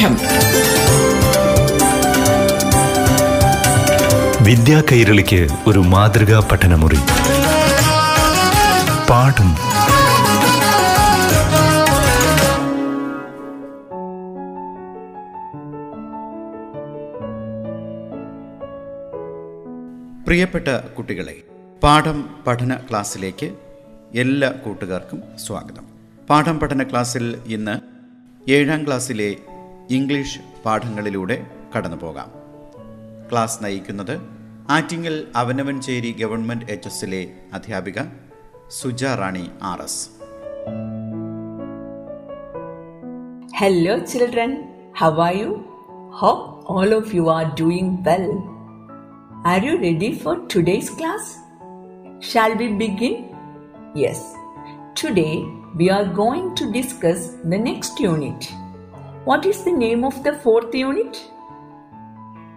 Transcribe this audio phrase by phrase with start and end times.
[0.00, 0.16] പാഠം
[4.44, 6.98] വിദ്യാ കൈരളിക്ക് ഒരു മാതൃകാ പഠനമുറി.
[9.10, 9.50] പാഠം.
[20.24, 21.36] പ്രിയപ്പെട്ട കുട്ടികളെ
[21.82, 23.54] പാഠം പഠന ക്ലാസ്സിലേക്ക്
[24.14, 25.86] എല്ലാ കൂട്ടുകാർക്കും സ്വാഗതം.
[26.30, 27.76] പാഠം പഠന ക്ലാസ്സിൽ ഇന്ന്
[28.50, 29.36] ഏഴാം ക്ലാസ്സിലെ
[29.90, 32.30] ഇംഗ്ലീഷ് പാഠങ്ങളിലൂടെ കടന്നു പോകാം
[33.32, 34.14] ക്ലാസ് നയിക്കുന്നത്
[34.68, 37.22] Attingal Avanavancheri government H S
[37.52, 37.98] അധ്യാപിക
[38.70, 40.02] Suja Rani R S.
[43.56, 44.52] Hello children
[44.96, 45.50] how are you
[46.10, 48.26] hope all of you are doing well
[49.46, 51.30] are you ready for today's class
[52.32, 53.16] shall be begin
[53.96, 54.26] yes
[55.02, 55.28] today
[55.74, 58.59] we are going to discuss the next unit
[59.30, 61.30] What is the name of the fourth unit?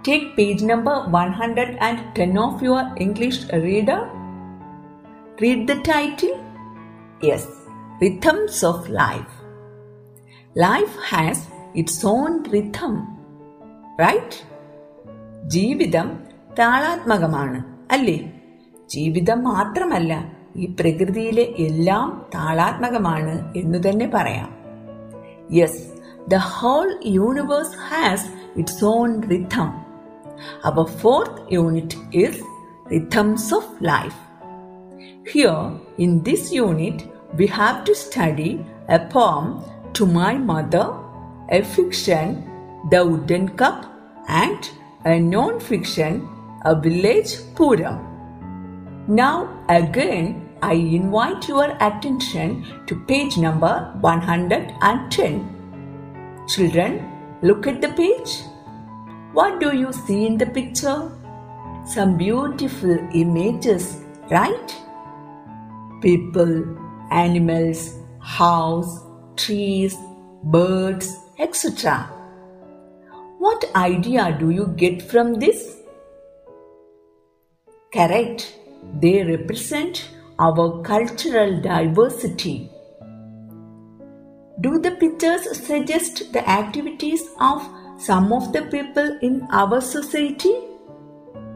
[0.03, 4.09] Take page number 110 of your English reader.
[5.41, 6.33] Read the title.
[7.21, 7.45] Yes,
[8.02, 9.33] Rhythms of Life.
[10.55, 12.95] Life has its own rhythm,
[13.99, 14.33] right?
[15.45, 16.09] ജീവിതം
[16.59, 17.59] താളാത്മകമാണ്
[17.91, 18.19] അല്ലേ
[18.89, 20.13] ജീവിതം മാത്രമല്ല
[20.55, 24.52] ഈ പ്രകൃതിയിലെ എല്ലാം താളാത്മകമാണ് എന്നു തന്നെ പറയാം
[25.53, 25.92] yes
[26.27, 29.83] The whole universe has its own rhythm.
[30.63, 32.41] Our fourth unit is
[32.85, 34.15] Rhythms of Life.
[35.27, 37.07] Here, in this unit,
[37.38, 40.93] we have to study a poem to my mother,
[41.49, 42.49] a fiction,
[42.89, 43.85] The Wooden Cup,
[44.30, 44.69] and
[45.03, 46.30] a non fiction,
[46.63, 47.99] A Village Puram.
[49.09, 55.62] Now, again, I invite your attention to page number 110.
[56.47, 58.44] Children, look at the page.
[59.33, 61.11] What do you see in the picture?
[61.86, 64.83] Some beautiful images, right?
[66.04, 66.77] people,
[67.11, 68.99] animals, house,
[69.37, 69.95] trees,
[70.55, 72.09] birds, etc.
[73.39, 75.77] What idea do you get from this?
[77.93, 78.60] Correct.
[78.99, 82.70] They represent our cultural diversity.
[84.61, 87.21] Do the pictures suggest the activities
[87.53, 87.61] of
[88.09, 90.53] some of the people in our society?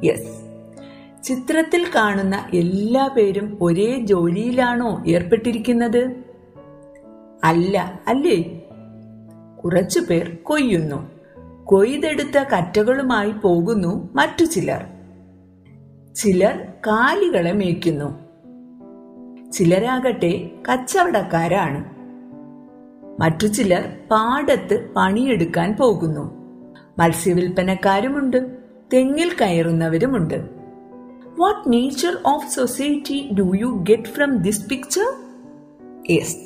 [0.08, 0.22] Yes.
[1.24, 6.16] ചിത്രത്തിൽ കാണുന്ന എല്ലാ പേരും ഒരേ ജോലിയിലാണോ ഏർപ്പെട്ടിരിക്കുന്നത്?
[7.44, 8.44] അല്ല അല്ലേ?
[9.64, 11.10] കുറച്ചു പേർ കൊയ്യുന്നു.
[11.64, 14.86] കൊയ്തെടുത്ത കറ്റകളുമായി പോകുന്നു മറ്റു ചിലർ.
[16.16, 18.20] ചിലർ കാലികളെ മേയ്ക്കുന്നു.
[19.52, 21.97] ചിലരാകട്ടെ കച്ചവടക്കാരാണ്.
[23.20, 26.26] മറ്റു ചിലർ പാടത്ത് പണിയെടുക്കാൻ പോകുന്നു.
[27.00, 28.38] മത്സ്യവിൽപ്പനക്കാരുമുണ്ട്.
[28.94, 30.58] തെങ്ങിൽ കയറുന്നവരുമുണ്ട്.
[31.40, 35.08] What nature of society do you get from this picture
[36.10, 36.38] yes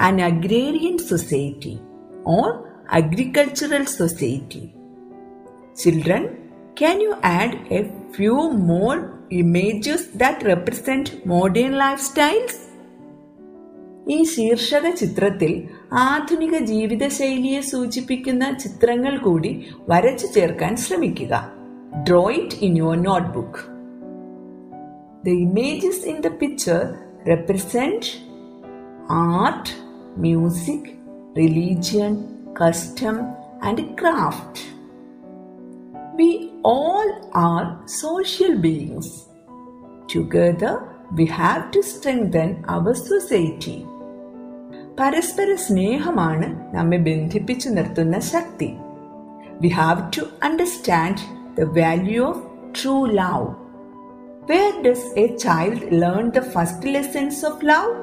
[0.00, 1.78] an agrarian society
[2.26, 4.70] or agricultural society
[5.76, 6.24] children
[6.80, 12.58] can you add a few more images that represent modern life styles
[14.10, 21.52] ഈ ശീർഷക ചിത്രത്തിൽ ആധുനിക ജീവിതശൈലിയെ സൂചിപ്പിക്കുന്ന ചിത്രങ്ങൾ കൂടി വരച്ചു ചേർക്കാൻ ശ്രമിക്കുക.
[22.08, 23.58] Draw it in your notebook
[25.24, 26.94] the images in the picture
[27.28, 28.06] represent
[29.10, 29.70] art
[30.18, 30.90] music
[31.36, 32.24] religion
[32.62, 33.20] custom
[33.62, 34.60] and craft
[36.16, 39.26] we all are social beings
[40.14, 40.78] together
[41.12, 43.84] we have to strengthen our society
[44.99, 48.69] പരസ്പര സ്നേഹമാണ് നമ്മെ ബന്ധിപ്പിച്ചു നിർത്തുന്ന ശക്തി
[49.63, 51.21] we have to understand
[51.59, 52.43] the value of
[52.79, 53.45] true love
[54.47, 57.93] Where does a child learn the first lessons of love?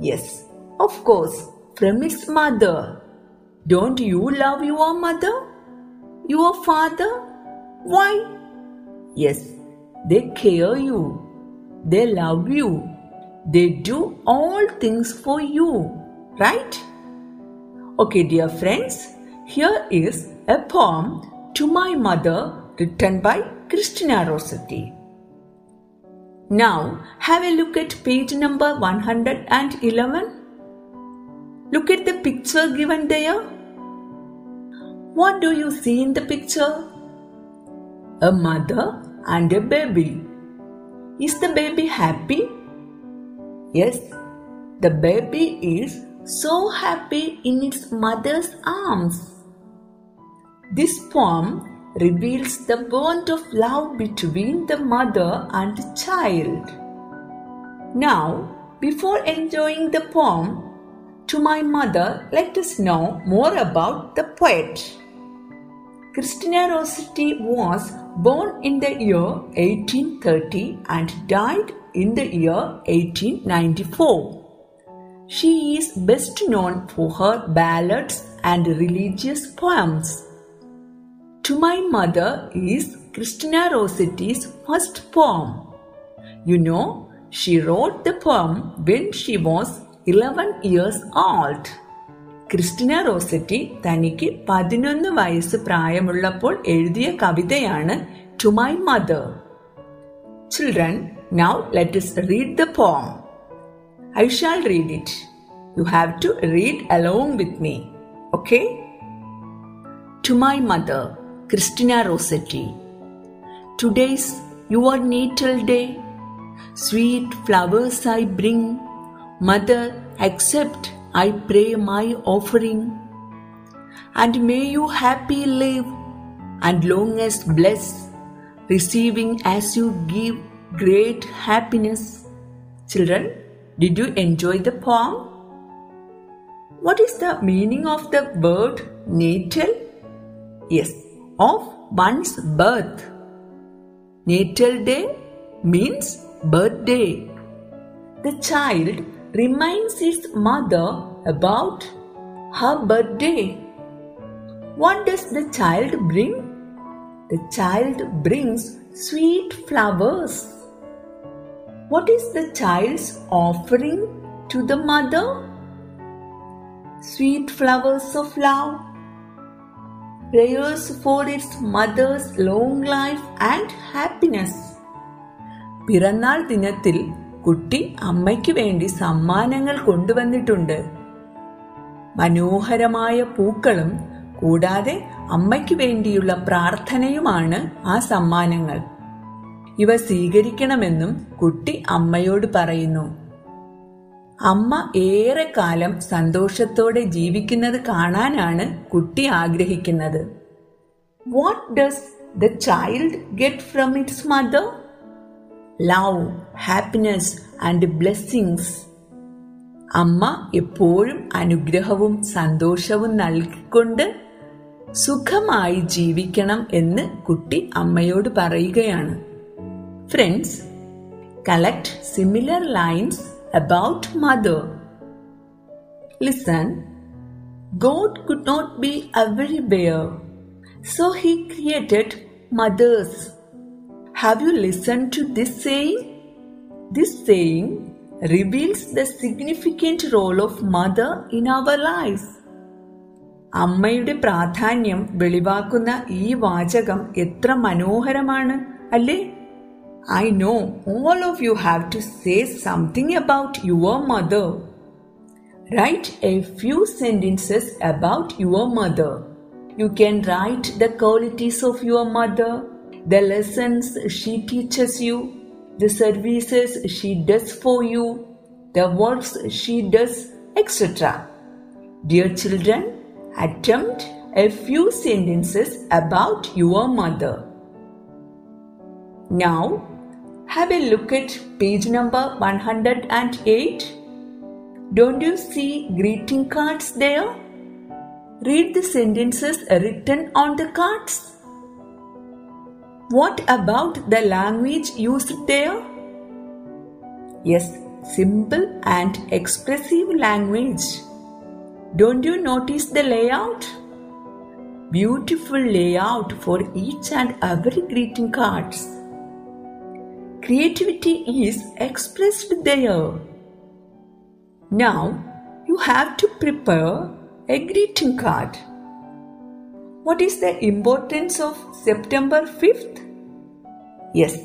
[0.00, 0.46] Yes,
[0.80, 1.36] of course,
[1.76, 3.00] from his mother.
[3.66, 5.32] Don't you love your mother?
[6.26, 7.10] Your father?
[7.84, 8.10] Why?
[9.14, 9.38] Yes,
[10.08, 11.00] they care you.
[11.84, 12.82] They love you.
[13.46, 15.70] They do all things for you.
[16.39, 16.79] Right?
[17.99, 19.09] Okay, dear friends,
[19.45, 21.21] here is a poem
[21.55, 24.93] to my mother written by Christina Rossetti.
[26.49, 30.39] Now, have a look at page number 111.
[31.71, 33.41] Look at the picture given there.
[35.13, 36.87] What do you see in the picture?
[38.21, 40.25] A mother and a baby.
[41.19, 42.49] Is the baby happy?
[43.73, 43.99] Yes,
[44.79, 49.33] the baby is so happy in its mother's arms.
[50.73, 56.71] This poem reveals the bond of love between the mother and the child.
[57.95, 60.69] Now, before enjoying the poem,
[61.27, 64.97] to my mother, let us know more about the poet.
[66.13, 74.38] Christina Rossetti was born in the year 1830 and died in the year 1894.
[75.28, 80.08] She is best known for her ballads and religious poems.
[81.44, 85.48] To My Mother is Christina Rossetti's first poem.
[86.44, 86.84] You know,
[87.30, 88.52] she wrote the poem
[88.84, 89.70] when she was
[90.06, 90.98] 11 years
[91.28, 91.64] old.
[92.50, 97.94] Christina Rossetti തനിക്ക് പതിനൊന്ന് വയസ്സ് പ്രായമുള്ളപ്പോൾ എഴുതിയ കവിതയാണ്
[98.42, 99.24] to my mother
[100.54, 100.94] children
[101.42, 103.04] now let us read the poem
[104.15, 105.27] I shall read it.
[105.77, 107.93] You have to read along with me.
[108.33, 108.83] Okay?
[110.23, 111.17] To my mother,
[111.47, 112.73] Christina Rossetti.
[113.77, 115.99] Today's your natal day.
[116.73, 118.79] Sweet flowers I bring.
[119.39, 122.99] Mother, accept, I pray, my offering.
[124.15, 125.85] And may you happy live
[126.61, 128.09] and long as bless,
[128.69, 130.37] receiving as you give
[130.77, 132.27] great happiness.
[132.87, 133.38] Children,
[133.79, 135.15] did you enjoy the poem
[136.87, 138.81] what is the meaning of the word
[139.21, 139.73] natal
[140.77, 140.91] yes
[141.47, 141.67] of
[142.03, 142.33] one's
[142.63, 143.05] birth
[144.33, 145.03] natal day
[145.75, 146.11] means
[146.55, 147.05] birthday
[148.23, 150.87] the child reminds his mother
[151.25, 151.87] about
[152.53, 153.53] her birthday.
[154.75, 156.33] What does the child bring?
[157.29, 160.58] The child brings sweet flowers.
[161.89, 164.01] What is the child's offering
[164.49, 165.23] to the mother?
[167.01, 168.73] Sweet flowers of love.
[170.31, 174.53] Prayers for its mother's long life and happiness.
[175.87, 176.97] പിറന്നാൾ ദിനത്തിൽ
[177.47, 180.77] കുട്ടി അമ്മയ്ക്ക് വേണ്ടി സമ്മാനങ്ങൾ കൊണ്ടുവന്നിട്ടുണ്ട്
[182.15, 183.91] മനോഹരമായ പൂക്കളും
[184.41, 184.95] കൂടാതെ
[185.31, 188.79] അമ്മയ്ക്ക് വേണ്ടിയുള്ള പ്രാർത്ഥനയുമാണ് ആ സമ്മാനങ്ങൾ
[189.79, 193.17] ഇവ സ്വീകരിക്കണമെന്നും കുട്ടി അമ്മയോട് പറയുന്നു.
[194.41, 200.41] അമ്മ ഏറെ കാലം സന്തോഷത്തോടെ ജീവിക്കുന്നത് കാണാനാണ് കുട്ടി ആഗ്രഹിക്കുന്നത്.
[201.27, 204.71] What does the child get from its mother
[205.81, 208.75] love happiness and blessings
[209.95, 214.15] അമ്മ എപ്പോഴും അനുഗ്രഹവും സന്തോഷവും നൽകിക്കൊണ്ട്
[214.91, 219.28] സുഖമായി ജീവിക്കണം എന്ന് കുട്ടി അമ്മയോട് പറയുകയാണ്.
[220.09, 220.55] Friends
[221.49, 223.23] collect similar lines
[223.55, 224.61] about mother
[226.23, 226.69] listen
[227.77, 230.05] God could not be everywhere
[230.97, 232.15] so he created
[232.53, 233.19] mothers
[234.15, 235.99] Have you listened to this saying?
[236.91, 237.67] This saying
[238.23, 242.25] reveals the significant role of mother in our lives.
[243.55, 248.55] അമ്മയുടെ പ്രാധാന്യം വെളിവാക്കുന്ന ഈ വാചകം എത്ര മനോഹരമാണ്
[248.93, 249.17] അല്ലേ
[250.07, 254.59] I know all of you have to say something about your mother.
[255.71, 259.23] Write a few sentences about your mother.
[259.77, 262.65] You can write the qualities of your mother,
[263.05, 265.35] the lessons she teaches you,
[265.77, 268.27] the services she does for you,
[268.73, 271.27] the works she does, etc.
[272.07, 273.03] Dear children,
[273.37, 277.48] attempt a few sentences about your mother.
[279.31, 279.87] Now,
[280.47, 283.93] have a look at page number 108.
[284.95, 287.35] Don't you see greeting cards there?
[288.41, 291.35] Read the sentences written on the cards.
[293.11, 295.79] What about the language used there?
[297.43, 297.77] Yes,
[298.15, 301.01] simple and expressive language.
[301.97, 303.67] Don't you notice the layout?
[304.89, 308.98] Beautiful layout for each and every greeting cards.
[310.49, 313.11] Creativity is expressed there.
[314.71, 315.23] Now
[315.67, 317.11] you have to prepare
[317.47, 318.57] a greeting card.
[320.01, 322.97] What is the importance of September 5th?
[324.15, 324.39] Yes,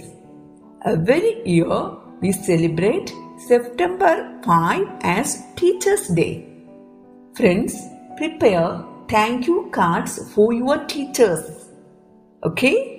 [0.85, 3.11] every year we celebrate
[3.49, 6.47] September 5 as Teachers' Day.
[7.35, 7.81] Friends,
[8.19, 11.71] prepare thank you cards for your teachers.
[12.45, 12.99] Okay?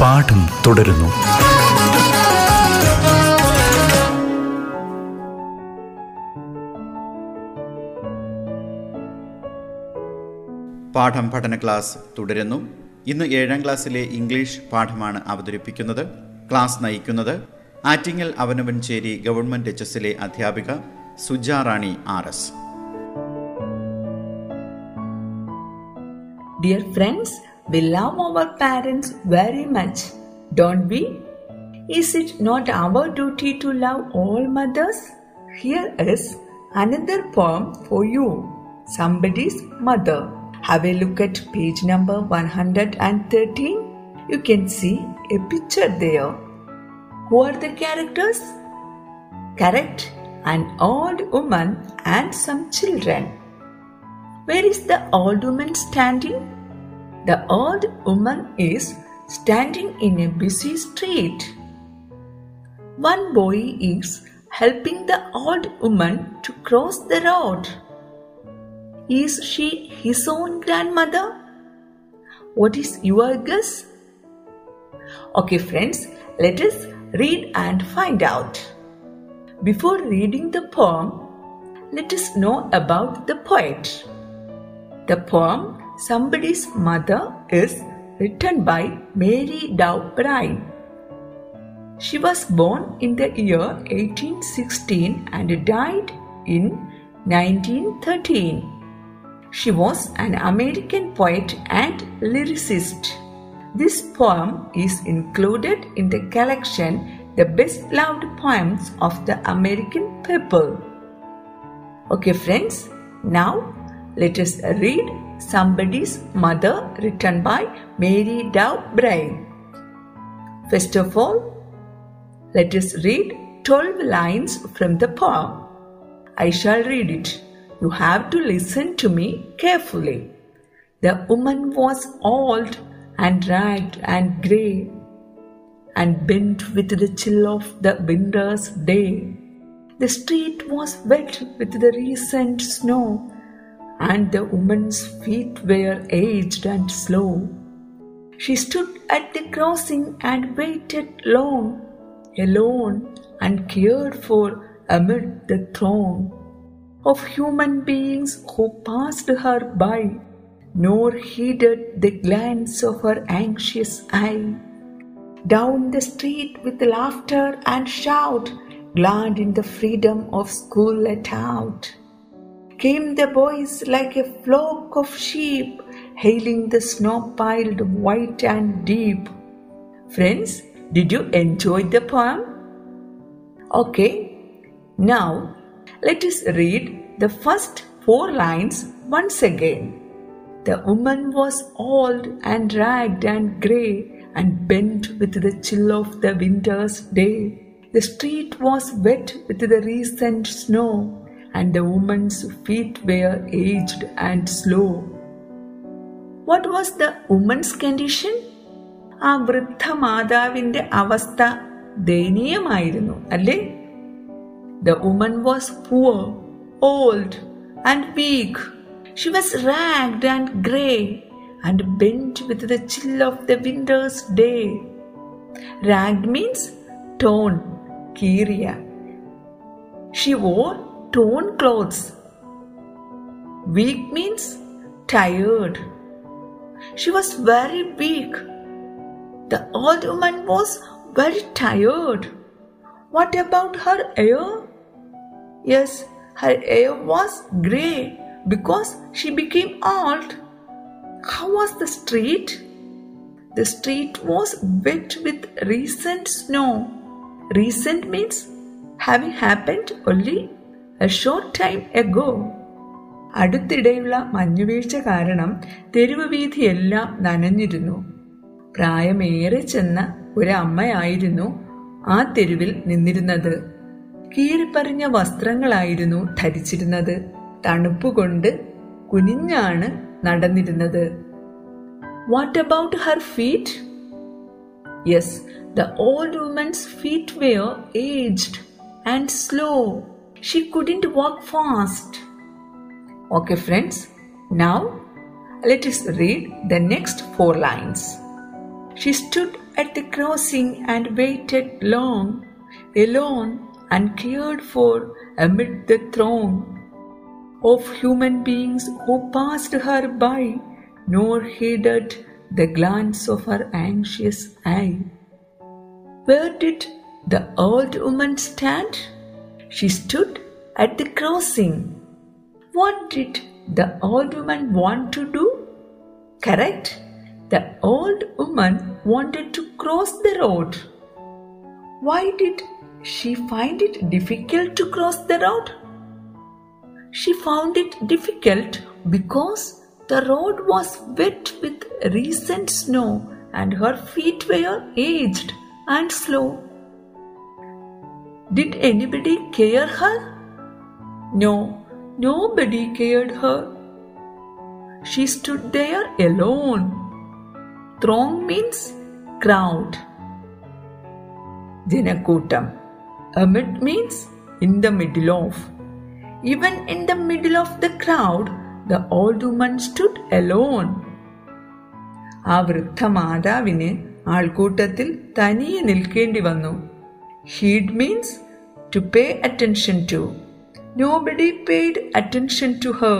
[0.00, 1.06] പാഠം തുടരുന്നു.
[10.92, 12.68] പാഠം പഠന class തുടരുന്നു.
[13.06, 16.06] ഇന്ന് ഏഴാം ക്ലാസ്സിലെ English പാഠമാണ് അവതരിപ്പിക്കുന്നത്.
[16.50, 17.42] ക്ലാസ് നയിക്കുന്നത്
[17.86, 20.74] ആറ്റിങ്ങൽ അവനവൻചേരി ഗവൺമെന്റ് എച്ച് എസിലെ അധ്യാപിക
[21.26, 22.52] Sujarani R S.
[26.62, 30.04] Dear friends, we love our parents very much,
[30.54, 31.20] don't we?
[31.88, 35.10] Is it not our duty to love all mothers?
[35.56, 36.36] Here is
[36.74, 38.54] another poem for you
[38.86, 40.32] Somebody's Mother.
[40.62, 44.26] Have a look at page number 113.
[44.30, 46.32] You can see a picture there.
[47.28, 48.40] Who are the characters?
[49.58, 50.10] Correct,
[50.44, 53.26] an old woman and some children.
[54.46, 56.57] Where is the old woman standing?
[57.28, 58.94] The old woman is
[59.26, 61.54] standing in a busy street.
[62.96, 67.68] One boy is helping the old woman to cross the road.
[69.10, 71.38] Is she his own grandmother?
[72.54, 73.84] What is your guess?
[75.34, 76.06] Okay, friends,
[76.40, 78.58] let us read and find out.
[79.64, 81.12] Before reading the poem,
[81.92, 84.08] let us know about the poet.
[85.08, 87.82] The poem Somebody's Mother is
[88.20, 90.62] written by Mary Dow Brine.
[91.98, 96.12] She was born in the year 1816 and died
[96.46, 96.70] in
[97.24, 98.62] 1913.
[99.50, 103.10] She was an American poet and lyricist.
[103.74, 110.80] This poem is included in the collection The Best Loved Poems of the American People.
[112.12, 112.88] Okay, friends,
[113.24, 113.74] now
[114.16, 117.66] let us read Somebody's Mother written by
[117.98, 119.46] Mary Dow Brine.
[120.70, 121.54] First of all,
[122.54, 125.64] let us read 12 lines from the poem.
[126.36, 127.42] I shall read it.
[127.80, 130.30] You have to listen to me carefully.
[131.00, 132.76] The woman was old
[133.18, 134.90] and ragged and grey
[135.94, 139.36] and bent with the chill of the winter's day.
[139.98, 143.32] The street was wet with the recent snow,
[144.00, 147.48] and the woman's feet were aged and slow.
[148.38, 151.82] She stood at the crossing and waited long,
[152.38, 156.32] alone and cared for amid the throng
[157.04, 160.16] of human beings who passed her by,
[160.74, 164.54] nor heeded the glance of her anxious eye.
[165.46, 168.52] Down the street with laughter and shout,
[168.94, 171.94] glad in the freedom of school let out,
[172.78, 175.82] came the boys like a flock of sheep,
[176.14, 179.28] hailing the snow piled white and deep.
[180.10, 182.44] Friends, did you enjoy the poem?
[183.72, 184.38] Okay,
[184.96, 185.56] now
[186.02, 190.00] let us read the first four lines once again.
[190.64, 196.34] The woman was old and ragged and grey and bent with the chill of the
[196.34, 197.64] winter's day.
[197.92, 204.49] The street was wet with the recent snow, and the woman's feet were aged and
[204.51, 204.89] slow.
[206.47, 208.35] What was the woman's condition?
[209.21, 211.41] ആ വൃദ്ധ മാതാവിന്റെ അവസ്ഥ
[212.09, 213.57] ദയനീയമായിരുന്നു അല്ലേ
[214.87, 216.17] the woman was poor
[216.89, 217.37] old
[217.91, 218.63] and weak
[219.21, 220.89] she was ragged and grey
[221.69, 224.51] and bent with the chill of the winter's day
[225.91, 226.65] ragged means
[227.23, 227.53] torn
[228.19, 228.65] കീറിയ
[230.21, 230.73] she wore
[231.12, 232.12] torn clothes.
[233.66, 234.58] Weak means
[235.06, 235.78] tired.
[236.96, 238.32] She was very weak.
[239.48, 240.80] The old woman was
[241.14, 242.26] very tired.
[243.10, 244.62] What about her hair?
[245.64, 250.36] Yes, her hair was grey because she became old.
[251.24, 252.62] How was the street?
[253.56, 256.90] The street was wet with recent snow.
[257.54, 258.46] Recent means
[258.98, 260.50] having happened only
[261.04, 262.44] a short time ago.
[263.34, 265.60] അടുത്തിടെയുള്ള മഞ്ഞുവീഴ്ച കാരണം
[265.96, 268.04] തെരുവ് വീതിയെല്ലാം നനഞ്ഞിരുന്നു.
[268.76, 271.60] പ്രായമേറെ ചെന്ന ഒരമ്മയായിരുന്നു
[272.06, 273.70] ആ തെരുവിൽ നിന്നിരുന്നത്.
[274.38, 277.30] കീറിപ്പറിഞ്ഞ വസ്ത്രങ്ങളായിരുന്നു ധരിച്ചിരുന്നത്.
[277.66, 278.72] തണുപ്പുകൊണ്ട്
[279.12, 281.24] കുനിഞ്ഞാണ് നടന്നിരുന്നത്.
[282.28, 283.88] What about her feet
[285.10, 285.42] yes
[285.80, 288.66] the old woman's feet were aged
[289.08, 290.02] and slow
[290.40, 292.20] She couldn't walk fast.
[293.30, 294.08] Okay, friends,
[294.50, 295.00] now
[295.64, 298.16] let us read the next four lines.
[298.94, 302.46] She stood at the crossing and waited long,
[302.96, 306.74] alone, and cared for amid the throng
[307.64, 310.56] of human beings who passed her by,
[311.06, 314.98] nor heeded the glance of her anxious eye.
[316.24, 316.86] Where did
[317.26, 318.98] the old woman stand?
[319.70, 320.40] She stood
[320.76, 322.00] at the crossing.
[322.72, 323.40] What did
[323.74, 325.66] the old woman want to do?
[326.42, 327.00] Correct.
[327.50, 330.76] The old woman wanted to cross the road.
[332.00, 332.62] Why did
[333.02, 335.72] she find it difficult to cross the road?
[337.10, 341.84] She found it difficult because the road was wet with
[342.14, 345.52] recent snow and her feet were aged
[345.86, 346.62] and slow.
[348.50, 350.38] Did anybody care her?
[351.34, 351.84] No,
[352.18, 353.76] nobody cared her.
[355.04, 356.84] She stood there alone.
[358.00, 358.94] Throng means
[359.40, 359.98] crowd.
[361.88, 362.72] Janakootam.
[363.36, 364.28] Amid means
[364.62, 365.54] in the middle of.
[366.42, 368.50] Even in the middle of the crowd,
[368.88, 370.88] the old woman stood alone.
[372.46, 373.88] ആ വൃദ്ധ മാതാവിന്
[374.34, 376.87] ആൾക്കൂട്ടത്തിൽ തനിയെ നിൽക്കേണ്ടി വന്നു
[377.55, 378.33] heed means
[378.95, 380.21] to pay attention to
[381.03, 383.19] know buddy paid attention to Har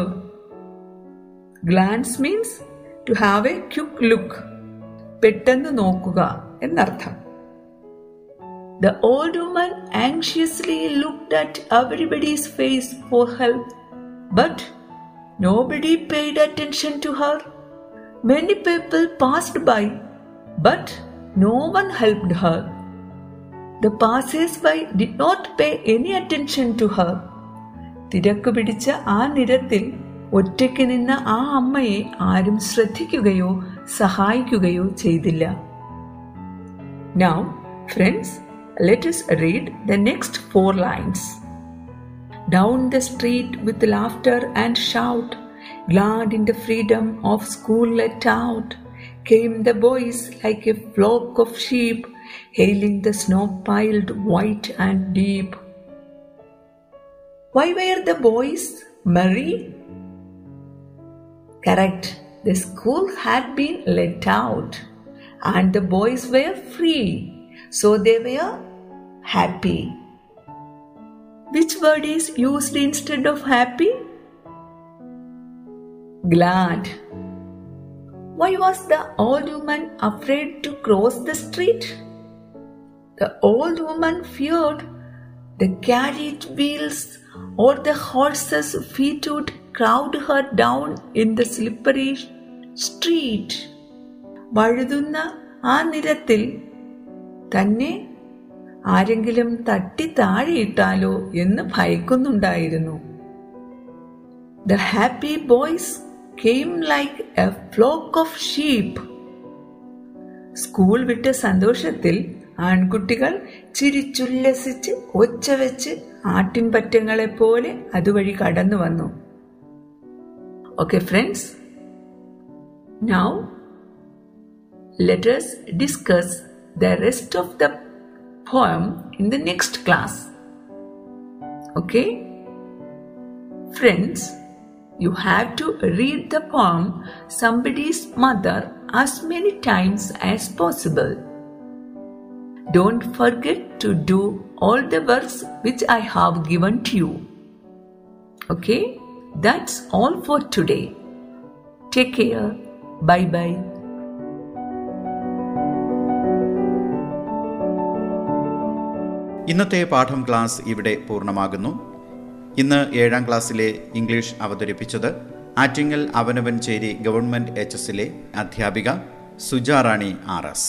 [1.72, 2.56] glance means
[3.10, 4.40] to have A quick look
[5.20, 6.22] പെട്ടെന്ന് നോക്കുക
[6.62, 7.16] എന്നർത്ഥം
[8.82, 13.68] The old woman anxiously looked at everybody's face for help,
[14.32, 14.70] but
[15.40, 17.36] nobody paid attention to her.
[18.24, 20.02] Many people passed by,
[20.58, 21.00] but
[21.38, 22.34] no one helped
[23.78, 23.80] her.
[23.82, 27.30] The passers-by did not pay any attention to her.
[28.14, 29.94] തിരക്ക് പിടിച്ച ആ നിരത്തിൽ
[30.32, 33.64] ഒറ്റയ്ക്ക് നിന്ന ആ അമ്മയെ ആരും ശ്രദ്ധിക്കുകയോ
[34.00, 35.46] സഹായിക്കുകയോ ചെയ്തില്ല
[37.16, 37.38] Now,
[37.88, 38.40] friends,
[38.80, 41.40] let us read the next four lines.
[42.50, 45.36] Down the street with laughter and shout,
[45.90, 48.76] glad in the freedom of school let out,
[49.26, 52.08] came the boys like a flock of sheep,
[52.53, 55.57] hailing the snow piled white and deep.
[57.53, 59.75] Why were the boys merry?
[61.65, 64.81] Correct, the school had been let out
[65.43, 67.33] and the boys were free,
[67.71, 68.61] so they were
[69.23, 69.93] happy.
[71.51, 73.93] Which word is used instead of happy?
[76.29, 76.89] Glad.
[78.37, 81.97] Why was the old woman afraid to cross the street?
[83.19, 84.83] The old woman feared
[85.59, 87.19] the carriage wheels
[87.57, 92.13] or the horses' feet would crowd her down in the slippery
[92.75, 93.53] street.
[94.55, 95.17] വഴുതുന്ന
[95.65, 96.43] ആ നിരത്തിൽ
[97.57, 97.93] തന്നെ
[98.87, 102.97] ആരെങ്കിലും തട്ടി താഴെയിട്ടാലോ എന്ന് ഭയക്കുന്നുണ്ടായിരുന്നു
[104.67, 105.93] the happy boys
[106.45, 109.03] came like a flock of sheep
[110.53, 112.17] school വിട്ട സന്തോഷത്തിൽ
[112.61, 113.33] ആൺകുട്ടികൾ
[113.75, 115.91] ചിരിച്ചുല്ലസിച്ച് ഒച്ച വെച്ച്
[116.25, 119.09] ആട്ടിൻപറ്റങ്ങളെ പോലെ അതുവഴി കടന്നു വന്നു
[120.79, 121.49] okay friends
[123.03, 123.29] now
[125.01, 126.43] us discuss
[126.77, 127.69] the rest of the
[128.45, 130.29] poem in the next class.
[131.77, 132.25] Okay?
[133.73, 134.33] Friends,
[134.99, 141.28] you have to read the poem Somebody's Mother as many times as possible.
[142.69, 144.21] Don't forget to do
[144.59, 147.27] all the works which I have given to you.
[148.51, 149.01] Okay?
[149.37, 150.95] That's all for today.
[151.93, 152.49] Take care.
[153.03, 153.57] Bye bye.
[159.51, 161.71] ഇന്നത്തെ പാഠം class ഇവിടെ പൂർണമാകുന്നു
[162.57, 165.09] ഇന്ന് ഏഴാം ക്ലാസ്സിലെ English അവതരിപ്പിച്ചത്
[165.59, 168.89] ആറ്റിങ്ങൽ അവനവൻ ചേരി government H എസിലെ അധ്യാപിക
[169.49, 170.69] സുജാറാണി ആർ എസ്